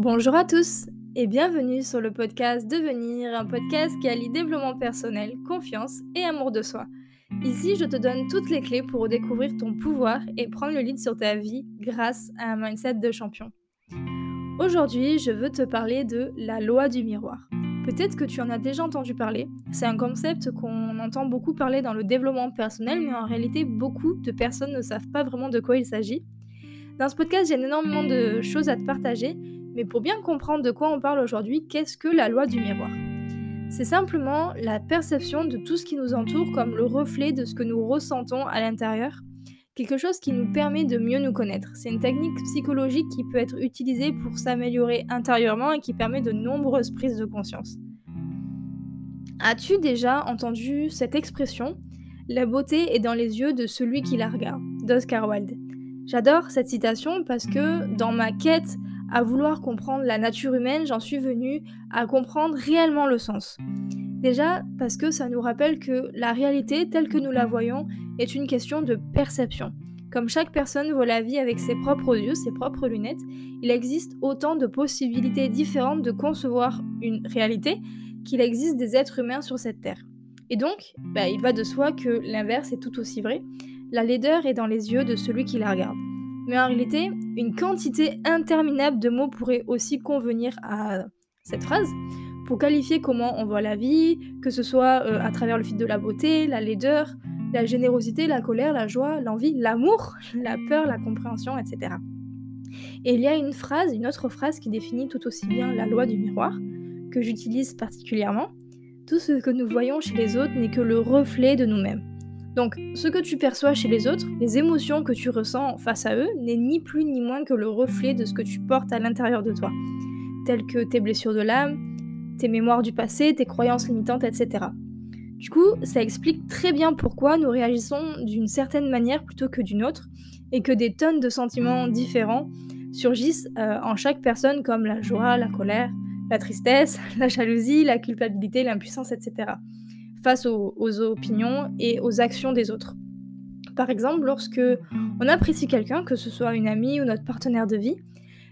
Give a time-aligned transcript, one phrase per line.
[0.00, 0.86] Bonjour à tous
[1.16, 6.52] et bienvenue sur le podcast Devenir, un podcast qui allie développement personnel, confiance et amour
[6.52, 6.86] de soi.
[7.42, 11.00] Ici, je te donne toutes les clés pour découvrir ton pouvoir et prendre le lead
[11.00, 13.50] sur ta vie grâce à un mindset de champion.
[14.60, 17.48] Aujourd'hui, je veux te parler de la loi du miroir.
[17.84, 19.48] Peut-être que tu en as déjà entendu parler.
[19.72, 24.14] C'est un concept qu'on entend beaucoup parler dans le développement personnel, mais en réalité, beaucoup
[24.14, 26.24] de personnes ne savent pas vraiment de quoi il s'agit.
[27.00, 29.36] Dans ce podcast, j'ai énormément de choses à te partager,
[29.78, 32.90] mais pour bien comprendre de quoi on parle aujourd'hui, qu'est-ce que la loi du miroir?
[33.70, 37.54] C'est simplement la perception de tout ce qui nous entoure comme le reflet de ce
[37.54, 39.20] que nous ressentons à l'intérieur,
[39.76, 41.68] quelque chose qui nous permet de mieux nous connaître.
[41.76, 46.32] C'est une technique psychologique qui peut être utilisée pour s'améliorer intérieurement et qui permet de
[46.32, 47.76] nombreuses prises de conscience.
[49.38, 51.78] As-tu déjà entendu cette expression?
[52.28, 55.56] La beauté est dans les yeux de celui qui la regarde d'Oscar Wilde.
[56.06, 58.76] J'adore cette citation parce que dans ma quête
[59.10, 63.56] à vouloir comprendre la nature humaine, j'en suis venue à comprendre réellement le sens.
[64.20, 67.86] Déjà parce que ça nous rappelle que la réalité telle que nous la voyons
[68.18, 69.72] est une question de perception.
[70.10, 73.20] Comme chaque personne voit la vie avec ses propres yeux, ses propres lunettes,
[73.62, 77.78] il existe autant de possibilités différentes de concevoir une réalité
[78.24, 80.02] qu'il existe des êtres humains sur cette terre.
[80.50, 83.42] Et donc, bah, il va de soi que l'inverse est tout aussi vrai.
[83.92, 86.07] La laideur est dans les yeux de celui qui la regarde.
[86.48, 91.04] Mais en réalité, une quantité interminable de mots pourrait aussi convenir à
[91.44, 91.88] cette phrase
[92.46, 95.76] pour qualifier comment on voit la vie, que ce soit euh, à travers le fil
[95.76, 97.14] de la beauté, la laideur,
[97.52, 101.96] la générosité, la colère, la joie, l'envie, l'amour, la peur, la compréhension, etc.
[103.04, 105.84] Et il y a une phrase, une autre phrase qui définit tout aussi bien la
[105.84, 106.58] loi du miroir,
[107.12, 108.48] que j'utilise particulièrement.
[109.06, 112.17] Tout ce que nous voyons chez les autres n'est que le reflet de nous-mêmes.
[112.58, 116.16] Donc, ce que tu perçois chez les autres, les émotions que tu ressens face à
[116.16, 118.98] eux, n'est ni plus ni moins que le reflet de ce que tu portes à
[118.98, 119.70] l'intérieur de toi,
[120.44, 121.78] telles que tes blessures de l'âme,
[122.36, 124.66] tes mémoires du passé, tes croyances limitantes, etc.
[125.36, 129.84] Du coup, ça explique très bien pourquoi nous réagissons d'une certaine manière plutôt que d'une
[129.84, 130.08] autre,
[130.50, 132.50] et que des tonnes de sentiments différents
[132.92, 135.92] surgissent euh, en chaque personne comme la joie, la colère,
[136.28, 139.46] la tristesse, la jalousie, la culpabilité, l'impuissance, etc
[140.22, 142.94] face aux, opinions et aux actions des autres.
[143.76, 144.60] Par exemple, lorsque
[145.20, 147.96] on apprécie quelqu'un, que ce soit une amie ou notre partenaire de vie,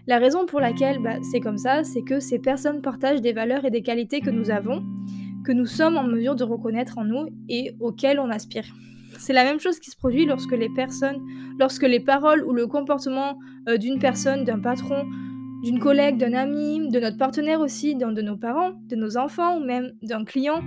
[0.07, 3.65] la raison pour laquelle bah, c'est comme ça, c'est que ces personnes partagent des valeurs
[3.65, 4.81] et des qualités que nous avons,
[5.43, 8.65] que nous sommes en mesure de reconnaître en nous et auxquelles on aspire.
[9.19, 11.19] C'est la même chose qui se produit lorsque les personnes,
[11.59, 15.03] lorsque les paroles ou le comportement euh, d'une personne, d'un patron,
[15.63, 19.63] d'une collègue, d'un ami, de notre partenaire aussi, de nos parents, de nos enfants ou
[19.63, 20.61] même d'un client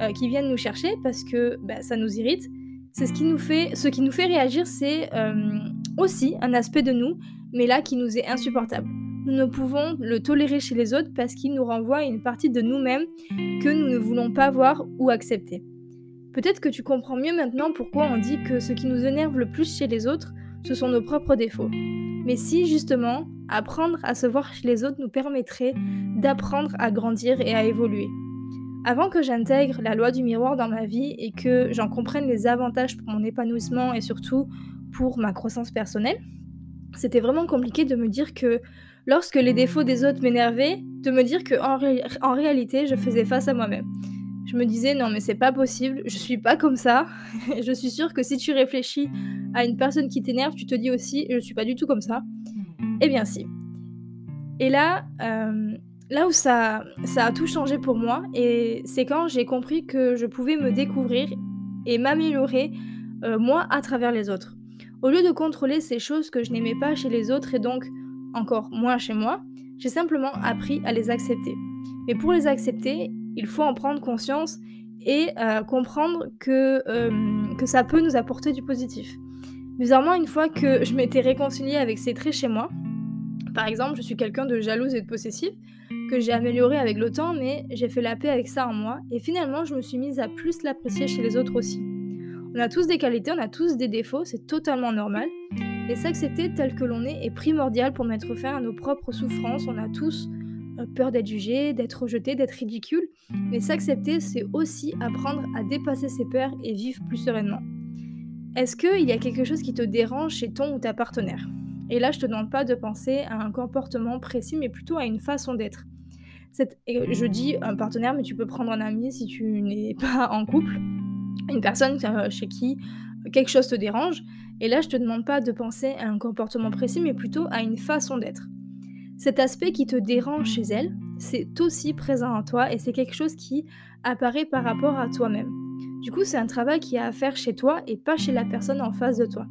[0.00, 2.44] euh, qui viennent nous chercher parce que bah, ça nous irrite.
[2.92, 5.58] C'est ce qui nous fait, ce qui nous fait réagir, c'est euh,
[5.98, 7.18] aussi un aspect de nous,
[7.52, 8.88] mais là qui nous est insupportable.
[9.26, 12.50] Nous ne pouvons le tolérer chez les autres parce qu'il nous renvoie à une partie
[12.50, 13.04] de nous-mêmes
[13.62, 15.62] que nous ne voulons pas voir ou accepter.
[16.32, 19.50] Peut-être que tu comprends mieux maintenant pourquoi on dit que ce qui nous énerve le
[19.50, 20.32] plus chez les autres,
[20.64, 21.70] ce sont nos propres défauts.
[21.70, 25.74] Mais si justement, apprendre à se voir chez les autres nous permettrait
[26.16, 28.08] d'apprendre à grandir et à évoluer.
[28.84, 32.46] Avant que j'intègre la loi du miroir dans ma vie et que j'en comprenne les
[32.46, 34.48] avantages pour mon épanouissement et surtout
[34.92, 36.18] pour ma croissance personnelle,
[36.96, 38.60] c'était vraiment compliqué de me dire que
[39.06, 43.48] lorsque les défauts des autres m'énervaient, de me dire que en, réalité je faisais face
[43.48, 43.86] à moi-même.
[44.50, 47.06] Je me disais non mais c'est pas possible, je suis pas comme ça.
[47.62, 49.10] je suis sûre que si tu réfléchis
[49.54, 52.00] à une personne qui t'énerve, tu te dis aussi je suis pas du tout comme
[52.00, 52.22] ça.
[53.02, 53.46] Eh bien si.
[54.58, 55.76] Et là, euh,
[56.10, 60.16] là où ça, ça a tout changé pour moi, et c'est quand j'ai compris que
[60.16, 61.28] je pouvais me découvrir
[61.86, 62.72] et m'améliorer
[63.24, 64.56] euh, moi à travers les autres.
[65.02, 67.84] Au lieu de contrôler ces choses que je n'aimais pas chez les autres et donc
[68.34, 69.42] encore moins chez moi,
[69.78, 71.54] j'ai simplement appris à les accepter.
[72.08, 74.58] Mais pour les accepter, il faut en prendre conscience
[75.04, 79.14] et euh, comprendre que, euh, que ça peut nous apporter du positif.
[79.78, 82.68] Bizarrement, une fois que je m'étais réconciliée avec ces traits chez moi,
[83.54, 85.50] par exemple, je suis quelqu'un de jalouse et de possessif,
[86.10, 88.98] que j'ai amélioré avec le temps, mais j'ai fait la paix avec ça en moi,
[89.10, 91.80] et finalement je me suis mise à plus l'apprécier chez les autres aussi.
[92.54, 95.28] On a tous des qualités, on a tous des défauts, c'est totalement normal,
[95.88, 99.66] et s'accepter tel que l'on est est primordial pour mettre fin à nos propres souffrances,
[99.68, 100.28] on a tous
[100.86, 106.24] peur d'être jugé, d'être rejeté, d'être ridicule, mais s'accepter c'est aussi apprendre à dépasser ses
[106.24, 107.60] peurs et vivre plus sereinement.
[108.56, 111.46] Est-ce qu'il y a quelque chose qui te dérange chez ton ou ta partenaire?
[111.90, 115.04] Et là, je te demande pas de penser à un comportement précis, mais plutôt à
[115.04, 115.84] une façon d'être
[116.88, 120.44] je dis un partenaire, mais tu peux prendre un ami si tu n'es pas en
[120.46, 120.78] couple,
[121.48, 122.78] une personne euh, chez qui
[123.32, 124.22] quelque chose te dérange.
[124.60, 127.62] Et là, je te demande pas de penser à un comportement précis, mais plutôt à
[127.62, 128.42] une façon d'être.
[129.18, 133.14] Cet aspect qui te dérange chez elle, c'est aussi présent en toi et c'est quelque
[133.14, 133.66] chose qui
[134.04, 135.50] apparaît par rapport à toi-même.
[136.02, 138.44] Du coup, c'est un travail qui a à faire chez toi et pas chez la
[138.44, 139.46] personne en face de toi.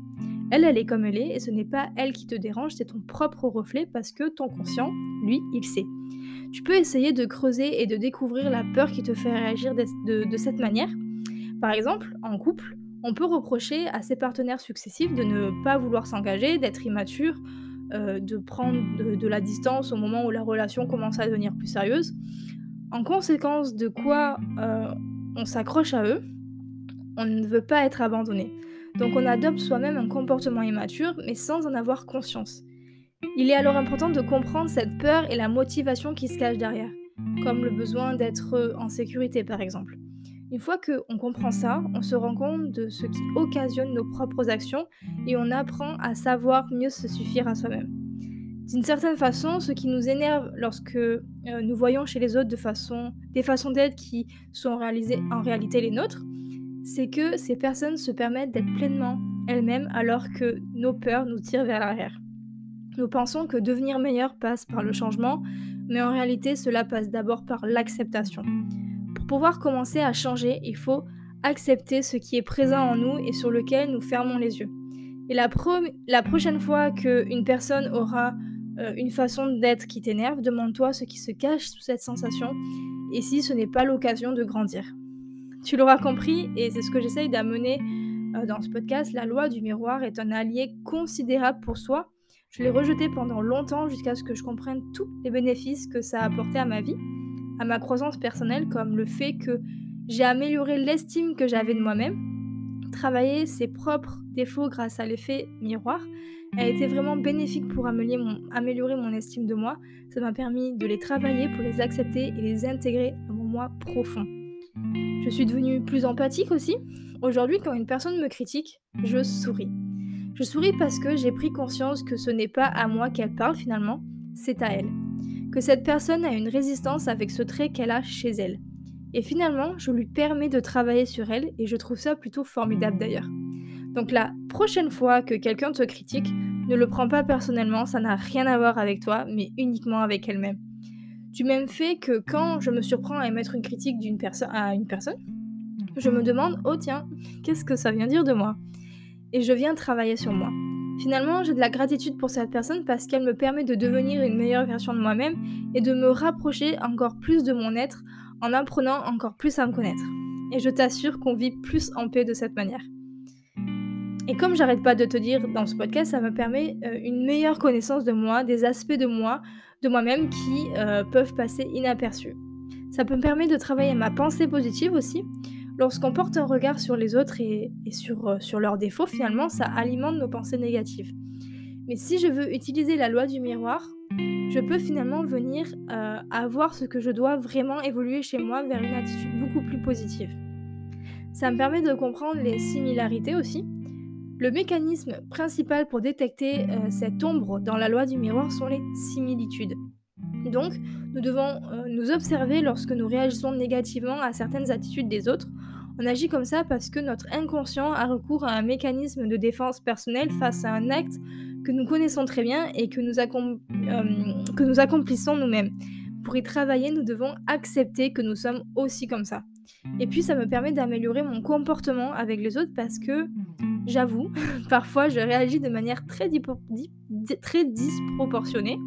[0.52, 2.86] Elle, elle est comme elle est et ce n'est pas elle qui te dérange, c'est
[2.86, 4.90] ton propre reflet parce que ton conscient,
[5.26, 5.86] lui, il sait.
[6.54, 10.38] Tu peux essayer de creuser et de découvrir la peur qui te fait réagir de,
[10.38, 10.90] cette manière.
[11.60, 16.08] Par exemple, en couple, on peut reprocher à ses partenaires successifs de ne pas vouloir
[16.08, 17.36] s'engager, d'être immature,
[17.94, 21.68] euh, de prendre de, la distance au moment où la relation commence à devenir plus
[21.68, 22.14] sérieuse.
[22.92, 24.94] En conséquence de quoi euh,
[25.36, 26.22] on s'accroche à eux,
[27.18, 28.54] on ne veut pas être abandonné.
[28.98, 32.64] Donc on adopte soi-même un comportement immature, mais sans en avoir conscience.
[33.36, 36.90] Il est alors important de comprendre cette peur et la motivation qui se cache derrière,
[37.44, 39.98] comme le besoin d'être en sécurité par exemple.
[40.50, 44.50] Une fois qu'on comprend ça, on se rend compte de ce qui occasionne nos propres
[44.50, 44.86] actions
[45.28, 47.90] et on apprend à savoir mieux se suffire à soi-même.
[48.68, 52.58] D'une certaine façon, ce qui nous énerve lorsque euh, nous voyons chez les autres des
[53.44, 56.24] façons d'être qui sont réalisées en réalité les nôtres,
[56.84, 61.66] c'est que ces personnes se permettent d'être pleinement elles-mêmes alors que nos peurs nous tirent
[61.66, 62.18] vers l'arrière.
[62.98, 65.44] Nous pensons que devenir meilleur passe par le changement,
[65.90, 68.44] mais en réalité cela passe d'abord par l'acceptation.
[69.28, 71.04] Pouvoir commencer à changer, il faut
[71.44, 74.70] accepter ce qui est présent en nous et sur lequel nous fermons les yeux.
[75.30, 75.50] Et la,
[76.08, 78.34] la prochaine fois qu'une personne aura
[78.80, 82.54] euh, une façon d'être qui t'énerve, demande-toi ce qui se cache sous cette sensation
[83.14, 84.86] et si ce n'est pas l'occasion de grandir.
[85.66, 87.80] Tu l'auras compris, et c'est ce que j'essaye d'amener
[88.36, 92.12] euh, dans ce podcast, la loi du miroir est un allié considérable pour soi.
[92.50, 96.22] Je l'ai rejeté pendant longtemps jusqu'à ce que je comprenne tous les bénéfices que ça
[96.22, 96.96] a apporté à ma vie,
[97.60, 99.60] à ma croissance personnelle, comme le fait que
[100.08, 102.16] j'ai amélioré l'estime que j'avais de moi-même.
[102.92, 106.00] Travailler ses propres défauts grâce à l'effet miroir
[106.58, 109.78] a été vraiment bénéfique pour améliorer mon, améliorer mon estime de moi.
[110.14, 113.72] Ça m'a permis de les travailler pour les accepter et les intégrer dans mon moi
[113.82, 114.26] profond.
[115.24, 116.78] Je suis devenue plus empathique aussi.
[117.22, 119.70] Aujourd'hui, quand une personne me critique, je souris.
[120.36, 123.56] Je souris parce que j'ai pris conscience que ce n'est pas à moi qu'elle parle
[123.56, 124.02] finalement,
[124.36, 125.07] c'est à elle.
[125.58, 128.60] Que cette personne a une résistance avec ce trait qu'elle a chez elle.
[129.16, 133.00] Et finalement, je lui permets de travailler sur elle et je trouve ça plutôt formidable
[133.00, 133.28] d'ailleurs.
[133.96, 136.32] Donc la prochaine fois que quelqu'un te critique,
[136.68, 140.30] ne le prends pas personnellement, ça n'a rien à voir avec toi, mais uniquement avec
[140.30, 140.60] elle-même.
[141.32, 144.76] Du même fait que quand je me surprends à émettre une critique d'une personne à
[144.76, 145.18] une personne,
[145.96, 147.10] je me demande oh tiens,
[147.42, 148.58] qu'est-ce que ça vient dire de moi?
[149.34, 150.52] Et je viens travailler sur moi.
[151.00, 154.36] Finalement, j'ai de la gratitude pour cette personne parce qu'elle me permet de devenir une
[154.36, 155.36] meilleure version de moi-même
[155.76, 158.04] et de me rapprocher encore plus de mon être
[158.42, 160.04] en apprenant encore plus à me connaître.
[160.54, 162.82] Et je t'assure qu'on vit plus en paix de cette manière.
[164.28, 167.26] Et comme j'arrête pas de te dire dans ce podcast, ça me permet euh, une
[167.26, 169.42] meilleure connaissance de moi, des aspects de moi,
[169.84, 172.36] de moi-même qui euh, peuvent passer inaperçus.
[172.92, 175.24] Ça me permet de travailler ma pensée positive aussi.
[175.78, 179.66] Lorsqu'on porte un regard sur les autres et, sur, euh, sur leurs défauts, finalement, ça
[179.66, 181.14] alimente nos pensées négatives.
[181.88, 183.88] Mais si je veux utiliser la loi du miroir,
[184.18, 188.82] je peux finalement venir à voir ce que je dois vraiment évoluer chez moi vers
[188.82, 190.30] une attitude beaucoup plus positive.
[191.34, 193.66] Ça me permet de comprendre les similarités aussi,
[194.40, 198.82] le mécanisme principal pour détecter euh, cette ombre dans la loi du miroir sont les
[199.14, 199.74] similitudes.
[200.48, 200.74] Donc,
[201.14, 205.48] nous devons euh, nous observer lorsque nous réagissons négativement à certaines attitudes des autres.
[206.00, 209.80] On agit comme ça parce que notre inconscient a recours à un mécanisme de défense
[209.80, 211.16] personnelle face à un acte
[211.66, 215.72] que nous connaissons très bien et que nous, euh, accomplissons nous-mêmes.
[216.24, 219.44] Pour y travailler, nous devons accepter que nous sommes aussi comme ça.
[220.00, 223.28] Et puis, ça me permet d'améliorer mon comportement avec les autres parce que
[223.88, 224.32] J'avoue,
[224.70, 226.30] parfois je réagis de manière très
[227.66, 228.78] disproportionnée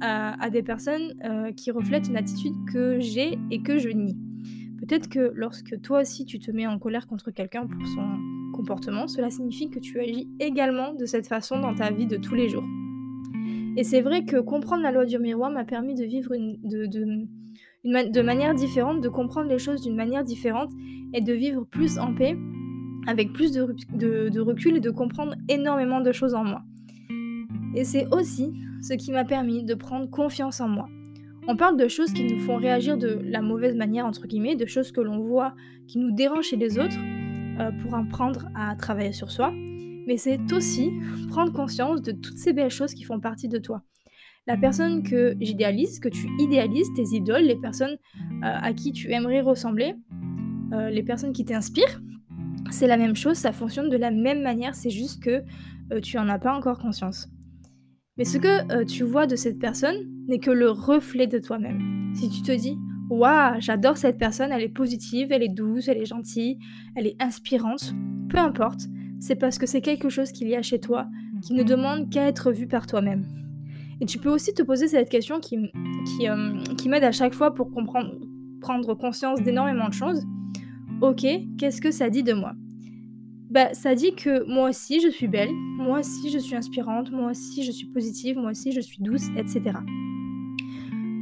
[0.00, 4.16] à, des personnes euh, qui reflètent une attitude que j'ai et que je nie.
[4.78, 8.06] Peut-être que lorsque toi aussi tu te mets en colère contre quelqu'un pour son
[8.52, 12.34] comportement, cela signifie que tu agis également de cette façon dans ta vie de tous
[12.34, 12.64] les jours.
[13.76, 18.22] Et c'est vrai que comprendre la loi du miroir m'a permis de vivre de, de
[18.22, 20.70] manière différente, de comprendre les choses d'une manière différente
[21.12, 22.36] et de vivre plus en paix
[23.06, 26.62] avec plus de, recul et de comprendre énormément de choses en moi.
[27.74, 30.88] Et c'est aussi ce qui m'a permis de prendre confiance en moi.
[31.48, 34.66] On parle de choses qui nous font réagir de la mauvaise manière, entre guillemets, de
[34.66, 35.54] choses que l'on voit
[35.86, 36.98] qui nous dérangent chez les autres
[37.60, 39.52] euh, pour apprendre à travailler sur soi.
[40.06, 40.92] Mais c'est aussi
[41.28, 43.82] prendre conscience de toutes ces belles choses qui font partie de toi.
[44.48, 49.10] La personne que j'idéalise, que tu idéalises, tes idoles, les personnes euh, à qui tu
[49.10, 49.94] aimerais ressembler,
[50.72, 52.00] euh, les personnes qui t'inspirent,
[52.70, 55.42] c'est la même chose, ça fonctionne de la même manière, c'est juste que
[55.92, 57.28] euh, tu en as pas encore conscience.
[58.18, 59.96] Mais ce que euh, tu vois de cette personne
[60.26, 62.12] n'est que le reflet de toi-même.
[62.14, 62.78] Si tu te dis,
[63.10, 66.58] waouh, j'adore cette personne, elle est positive, elle est douce, elle est gentille,
[66.94, 67.92] elle est inspirante,
[68.30, 68.86] peu importe,
[69.20, 71.06] c'est parce que c'est quelque chose qu'il y a chez toi
[71.42, 73.26] qui ne demande qu'à être vu par toi-même.
[74.00, 75.58] Et tu peux aussi te poser cette question qui,
[76.06, 78.14] qui, euh, qui m'aide à chaque fois pour comprendre,
[78.62, 80.24] prendre conscience d'énormément de choses.
[81.02, 81.26] Ok,
[81.58, 82.54] qu'est-ce que ça dit de moi?
[83.50, 87.30] Bah, ça dit que moi aussi je suis belle, moi aussi je suis inspirante, moi
[87.30, 89.78] aussi je suis positive, moi aussi je suis douce, etc.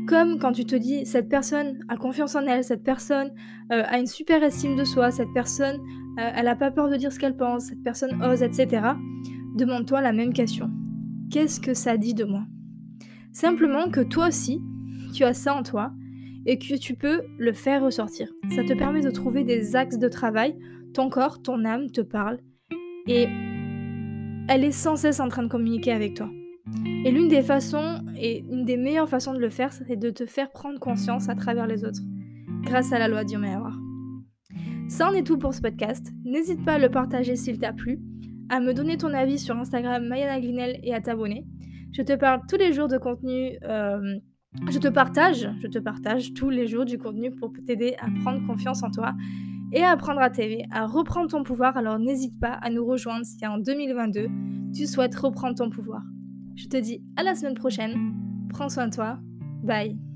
[0.06, 3.32] Comme quand tu te dis cette personne a confiance en elle, cette personne
[3.72, 5.80] euh, a une super estime de soi, cette personne
[6.18, 8.92] euh, elle n'a pas peur de dire ce qu'elle pense, cette personne ose, etc.
[9.56, 10.70] Demande-toi la même question.
[11.30, 12.44] Qu'est-ce que ça dit de moi?
[13.32, 14.60] Simplement que toi aussi,
[15.12, 15.92] tu as ça en toi
[16.46, 18.28] et que tu peux le faire ressortir.
[18.54, 20.56] Ça te permet de trouver des axes de travail
[20.94, 22.38] ton corps, ton âme te parle
[23.06, 23.26] et
[24.48, 26.30] elle est sans cesse en train de communiquer avec toi.
[27.04, 30.24] Et l'une des façons, et une des meilleures façons de le faire, c'est de te
[30.24, 32.00] faire prendre conscience à travers les autres,
[32.62, 33.76] grâce à la loi du meilleur.
[34.88, 36.12] Ça en est tout pour ce podcast.
[36.24, 38.00] N'hésite pas à le partager s'il t'a plu,
[38.48, 41.44] à me donner ton avis sur Instagram Mayana Glinel et à t'abonner.
[41.92, 43.58] Je te parle tous les jours de contenu.
[43.64, 44.18] Euh,
[44.70, 48.46] je te partage, je te partage tous les jours du contenu pour t'aider à prendre
[48.46, 49.14] confiance en toi
[49.74, 51.76] et à apprendre à t'aider, à reprendre ton pouvoir.
[51.76, 54.28] Alors n'hésite pas à nous rejoindre si en 2022
[54.74, 56.02] tu souhaites reprendre ton pouvoir.
[56.54, 58.14] Je te dis à la semaine prochaine.
[58.48, 59.18] Prends soin de toi.
[59.62, 60.13] Bye.